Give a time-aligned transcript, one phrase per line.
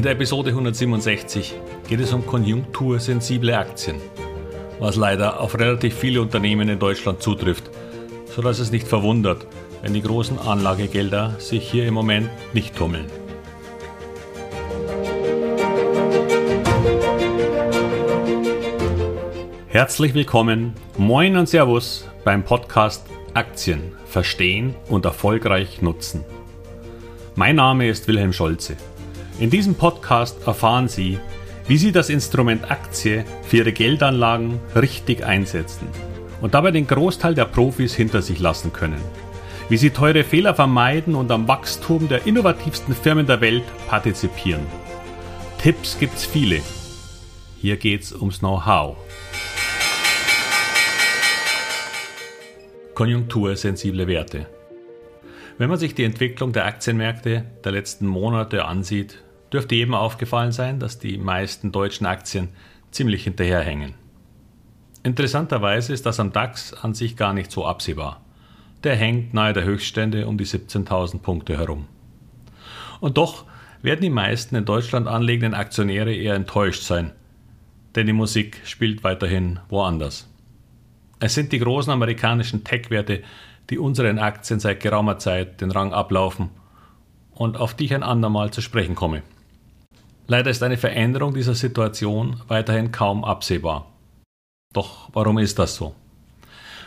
[0.00, 1.54] In der Episode 167
[1.86, 3.96] geht es um konjunktursensible Aktien,
[4.78, 7.68] was leider auf relativ viele Unternehmen in Deutschland zutrifft,
[8.34, 9.46] sodass es nicht verwundert,
[9.82, 13.04] wenn die großen Anlagegelder sich hier im Moment nicht tummeln.
[19.68, 23.04] Herzlich willkommen, moin und Servus beim Podcast
[23.34, 26.24] Aktien verstehen und erfolgreich nutzen.
[27.34, 28.78] Mein Name ist Wilhelm Scholze.
[29.40, 31.18] In diesem Podcast erfahren Sie,
[31.66, 35.88] wie Sie das Instrument Aktie für Ihre Geldanlagen richtig einsetzen
[36.42, 39.00] und dabei den Großteil der Profis hinter sich lassen können.
[39.70, 44.66] Wie Sie teure Fehler vermeiden und am Wachstum der innovativsten Firmen der Welt partizipieren.
[45.56, 46.60] Tipps gibt's viele.
[47.62, 48.98] Hier geht's ums Know-how.
[52.92, 54.48] Konjunktursensible Werte.
[55.56, 60.78] Wenn man sich die Entwicklung der Aktienmärkte der letzten Monate ansieht, dürfte jedem aufgefallen sein,
[60.78, 62.48] dass die meisten deutschen Aktien
[62.90, 63.94] ziemlich hinterherhängen.
[65.02, 68.20] Interessanterweise ist das am DAX an sich gar nicht so absehbar.
[68.84, 71.86] Der hängt nahe der Höchststände um die 17.000 Punkte herum.
[73.00, 73.44] Und doch
[73.82, 77.12] werden die meisten in Deutschland anlegenden Aktionäre eher enttäuscht sein,
[77.94, 80.28] denn die Musik spielt weiterhin woanders.
[81.18, 83.22] Es sind die großen amerikanischen Tech-Werte,
[83.70, 86.50] die unseren Aktien seit geraumer Zeit den Rang ablaufen
[87.30, 89.22] und auf die ich ein andermal zu sprechen komme.
[90.30, 93.90] Leider ist eine Veränderung dieser Situation weiterhin kaum absehbar.
[94.72, 95.92] Doch warum ist das so?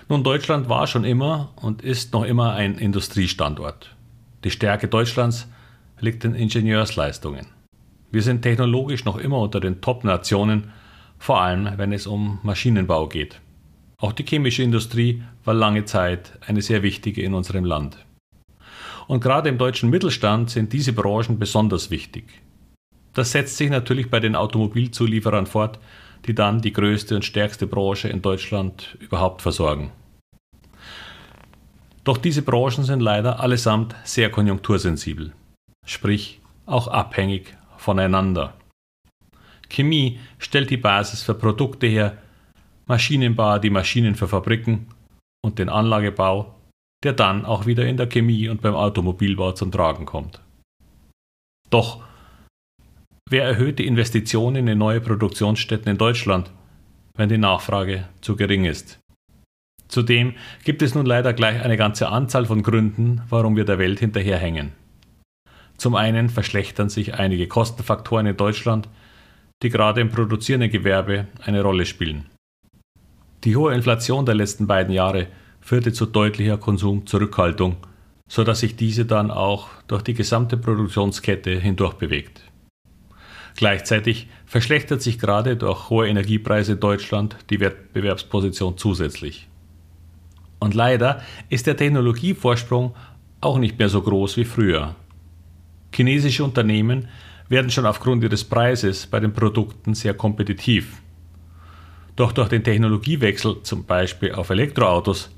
[0.08, 3.94] Nun, Deutschland war schon immer und ist noch immer ein Industriestandort.
[4.46, 5.50] Die Stärke Deutschlands
[6.00, 7.48] liegt in Ingenieursleistungen.
[8.12, 10.72] Wir sind technologisch noch immer unter den Top-Nationen,
[11.20, 13.42] vor allem wenn es um Maschinenbau geht.
[13.98, 17.98] Auch die chemische Industrie war lange Zeit eine sehr wichtige in unserem Land.
[19.08, 22.42] Und gerade im deutschen Mittelstand sind diese Branchen besonders wichtig.
[23.14, 25.80] Das setzt sich natürlich bei den Automobilzulieferern fort,
[26.26, 29.92] die dann die größte und stärkste Branche in Deutschland überhaupt versorgen.
[32.04, 35.34] Doch diese Branchen sind leider allesamt sehr konjunktursensibel,
[35.86, 38.56] sprich auch abhängig voneinander.
[39.70, 42.18] Chemie stellt die Basis für Produkte her,
[42.86, 44.88] Maschinenbau die Maschinen für Fabriken
[45.42, 46.54] und den Anlagebau,
[47.04, 50.42] der dann auch wieder in der Chemie und beim Automobilbau zum Tragen kommt.
[51.70, 52.04] Doch
[53.34, 56.52] Wer erhöht die Investitionen in neue Produktionsstätten in Deutschland,
[57.18, 59.00] wenn die Nachfrage zu gering ist?
[59.88, 64.00] Zudem gibt es nun leider gleich eine ganze Anzahl von Gründen, warum wir der Welt
[64.00, 64.74] hinterherhängen.
[65.78, 68.88] Zum einen verschlechtern sich einige Kostenfaktoren in Deutschland,
[69.64, 72.28] die gerade im produzierenden Gewerbe eine Rolle spielen.
[73.46, 75.26] Die hohe Inflation der letzten beiden Jahre
[75.60, 77.78] führte zu deutlicher Konsumzurückhaltung,
[78.30, 82.53] sodass sich diese dann auch durch die gesamte Produktionskette hindurch bewegt.
[83.56, 89.48] Gleichzeitig verschlechtert sich gerade durch hohe Energiepreise Deutschland die Wettbewerbsposition zusätzlich.
[90.60, 92.96] Und leider ist der Technologievorsprung
[93.42, 94.96] auch nicht mehr so groß wie früher.
[95.94, 97.10] Chinesische Unternehmen
[97.50, 101.02] werden schon aufgrund ihres Preises bei den Produkten sehr kompetitiv.
[102.16, 105.30] Doch durch den Technologiewechsel, zum Beispiel auf Elektroautos,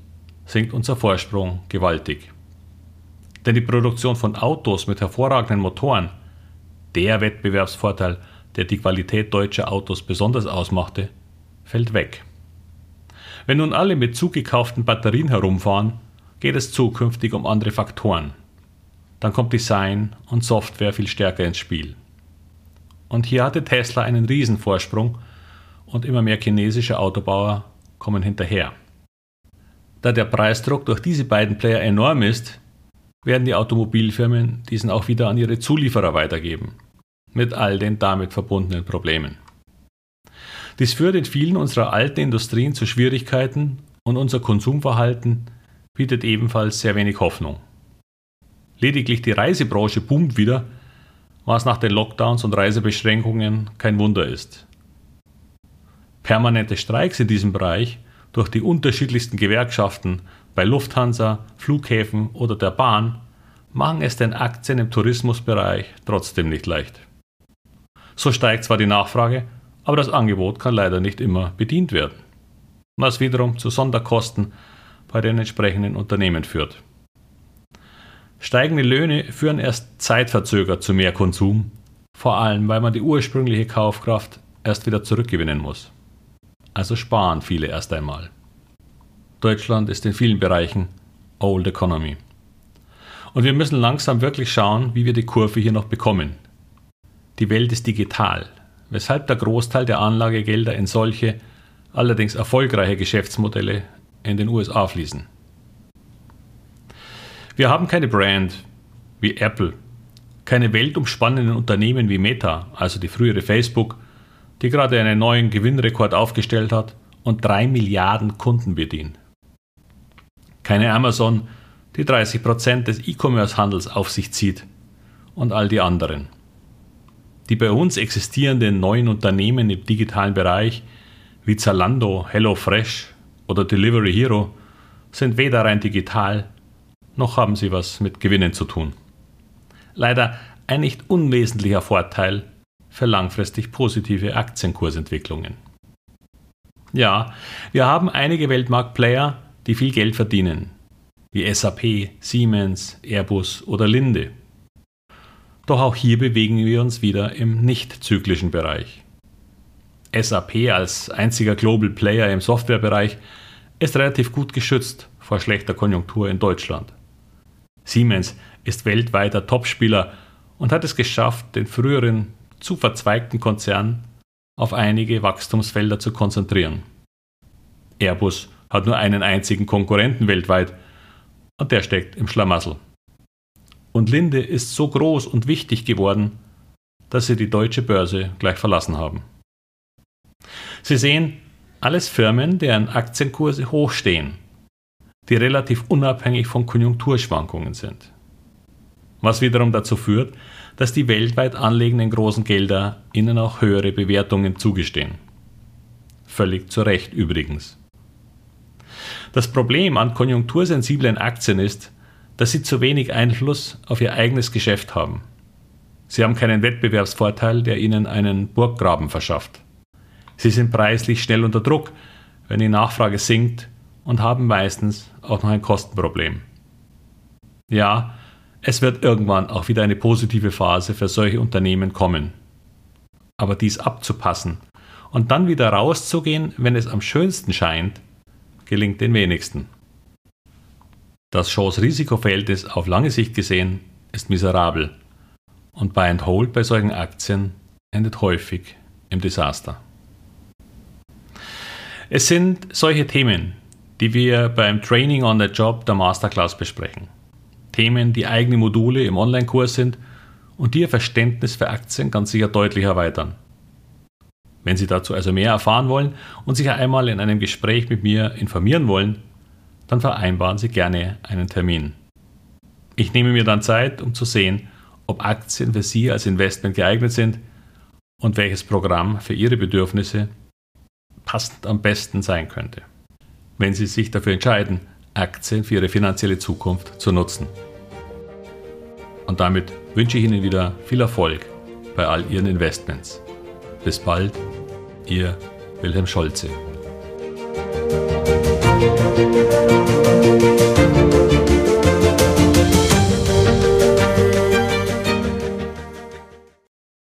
[0.44, 2.30] sinkt unser Vorsprung gewaltig.
[3.44, 6.10] Denn die Produktion von Autos mit hervorragenden Motoren
[6.96, 8.16] der Wettbewerbsvorteil,
[8.56, 11.10] der die Qualität deutscher Autos besonders ausmachte,
[11.64, 12.24] fällt weg.
[13.46, 15.94] Wenn nun alle mit zugekauften Batterien herumfahren,
[16.40, 18.32] geht es zukünftig um andere Faktoren.
[19.20, 21.94] Dann kommt Design und Software viel stärker ins Spiel.
[23.08, 25.18] Und hier hatte Tesla einen Riesenvorsprung
[25.86, 27.64] und immer mehr chinesische Autobauer
[27.98, 28.72] kommen hinterher.
[30.02, 32.60] Da der Preisdruck durch diese beiden Player enorm ist,
[33.24, 36.74] werden die Automobilfirmen diesen auch wieder an ihre Zulieferer weitergeben
[37.36, 39.36] mit all den damit verbundenen Problemen.
[40.78, 45.46] Dies führt in vielen unserer alten Industrien zu Schwierigkeiten und unser Konsumverhalten
[45.94, 47.58] bietet ebenfalls sehr wenig Hoffnung.
[48.78, 50.64] Lediglich die Reisebranche boomt wieder,
[51.44, 54.66] was nach den Lockdowns und Reisebeschränkungen kein Wunder ist.
[56.22, 57.98] Permanente Streiks in diesem Bereich
[58.32, 60.22] durch die unterschiedlichsten Gewerkschaften
[60.54, 63.20] bei Lufthansa, Flughäfen oder der Bahn
[63.72, 67.05] machen es den Aktien im Tourismusbereich trotzdem nicht leicht.
[68.16, 69.44] So steigt zwar die Nachfrage,
[69.84, 72.14] aber das Angebot kann leider nicht immer bedient werden,
[72.96, 74.52] was wiederum zu Sonderkosten
[75.06, 76.82] bei den entsprechenden Unternehmen führt.
[78.38, 81.70] Steigende Löhne führen erst zeitverzögert zu mehr Konsum,
[82.16, 85.92] vor allem weil man die ursprüngliche Kaufkraft erst wieder zurückgewinnen muss.
[86.74, 88.30] Also sparen viele erst einmal.
[89.40, 90.88] Deutschland ist in vielen Bereichen
[91.38, 92.16] Old Economy.
[93.34, 96.36] Und wir müssen langsam wirklich schauen, wie wir die Kurve hier noch bekommen.
[97.38, 98.46] Die Welt ist digital,
[98.88, 101.38] weshalb der Großteil der Anlagegelder in solche,
[101.92, 103.82] allerdings erfolgreiche Geschäftsmodelle
[104.22, 105.26] in den USA fließen.
[107.56, 108.64] Wir haben keine Brand
[109.20, 109.74] wie Apple,
[110.46, 113.96] keine weltumspannenden Unternehmen wie Meta, also die frühere Facebook,
[114.62, 119.18] die gerade einen neuen Gewinnrekord aufgestellt hat und drei Milliarden Kunden bedient.
[120.62, 121.48] Keine Amazon,
[121.96, 124.64] die 30 Prozent des E-Commerce-Handels auf sich zieht
[125.34, 126.28] und all die anderen.
[127.48, 130.82] Die bei uns existierenden neuen Unternehmen im digitalen Bereich
[131.44, 133.08] wie Zalando, HelloFresh
[133.46, 134.52] oder Delivery Hero
[135.12, 136.48] sind weder rein digital
[137.16, 138.92] noch haben sie was mit Gewinnen zu tun.
[139.94, 142.44] Leider ein nicht unwesentlicher Vorteil
[142.90, 145.54] für langfristig positive Aktienkursentwicklungen.
[146.92, 147.32] Ja,
[147.72, 150.70] wir haben einige Weltmarktplayer, die viel Geld verdienen,
[151.32, 154.30] wie SAP, Siemens, Airbus oder Linde.
[155.66, 159.02] Doch auch hier bewegen wir uns wieder im nicht zyklischen Bereich.
[160.14, 163.18] SAP als einziger Global Player im Softwarebereich
[163.80, 166.92] ist relativ gut geschützt vor schlechter Konjunktur in Deutschland.
[167.84, 170.12] Siemens ist weltweiter Topspieler
[170.58, 174.04] und hat es geschafft, den früheren zu verzweigten Konzern
[174.58, 176.82] auf einige Wachstumsfelder zu konzentrieren.
[177.98, 180.72] Airbus hat nur einen einzigen Konkurrenten weltweit
[181.60, 182.76] und der steckt im Schlamassel.
[183.96, 186.32] Und Linde ist so groß und wichtig geworden,
[187.08, 189.22] dass sie die deutsche Börse gleich verlassen haben.
[190.82, 191.38] Sie sehen,
[191.80, 194.34] alles Firmen, deren Aktienkurse hoch stehen
[195.28, 198.12] die relativ unabhängig von Konjunkturschwankungen sind.
[199.20, 200.34] Was wiederum dazu führt,
[200.76, 205.12] dass die weltweit anlegenden großen Gelder ihnen auch höhere Bewertungen zugestehen.
[206.26, 207.78] Völlig zu Recht übrigens.
[209.32, 211.92] Das Problem an konjunktursensiblen Aktien ist,
[212.36, 215.22] dass sie zu wenig Einfluss auf ihr eigenes Geschäft haben.
[216.08, 219.62] Sie haben keinen Wettbewerbsvorteil, der ihnen einen Burggraben verschafft.
[220.36, 221.92] Sie sind preislich schnell unter Druck,
[222.48, 223.68] wenn die Nachfrage sinkt
[224.04, 226.42] und haben meistens auch noch ein Kostenproblem.
[227.68, 228.14] Ja,
[228.62, 232.32] es wird irgendwann auch wieder eine positive Phase für solche Unternehmen kommen.
[233.36, 234.58] Aber dies abzupassen
[235.10, 238.00] und dann wieder rauszugehen, wenn es am schönsten scheint,
[238.64, 239.68] gelingt den wenigsten.
[241.36, 243.80] Das Chance-Risiko-Verhältnis auf lange Sicht gesehen
[244.10, 244.88] ist miserabel
[245.72, 247.52] und Buy and Hold bei solchen Aktien
[247.90, 248.74] endet häufig
[249.10, 249.78] im Desaster.
[252.08, 253.52] Es sind solche Themen,
[254.00, 257.08] die wir beim Training on the Job der Masterclass besprechen.
[257.70, 259.98] Themen, die eigene Module im Online-Kurs sind
[260.56, 263.34] und die Ihr Verständnis für Aktien ganz sicher deutlich erweitern.
[264.64, 266.14] Wenn Sie dazu also mehr erfahren wollen
[266.46, 269.22] und sich einmal in einem Gespräch mit mir informieren wollen,
[269.86, 271.92] dann vereinbaren Sie gerne einen Termin.
[272.96, 274.68] Ich nehme mir dann Zeit, um zu sehen,
[275.06, 277.38] ob Aktien für Sie als Investment geeignet sind
[278.20, 280.28] und welches Programm für Ihre Bedürfnisse
[281.24, 282.82] passend am besten sein könnte
[283.58, 284.80] wenn Sie sich dafür entscheiden,
[285.14, 287.46] Aktien für Ihre finanzielle Zukunft zu nutzen.
[289.26, 291.46] Und damit wünsche ich Ihnen wieder viel Erfolg
[291.96, 293.20] bei all Ihren Investments.
[293.84, 294.32] Bis bald,
[295.06, 295.36] Ihr
[295.80, 296.48] Wilhelm Scholze.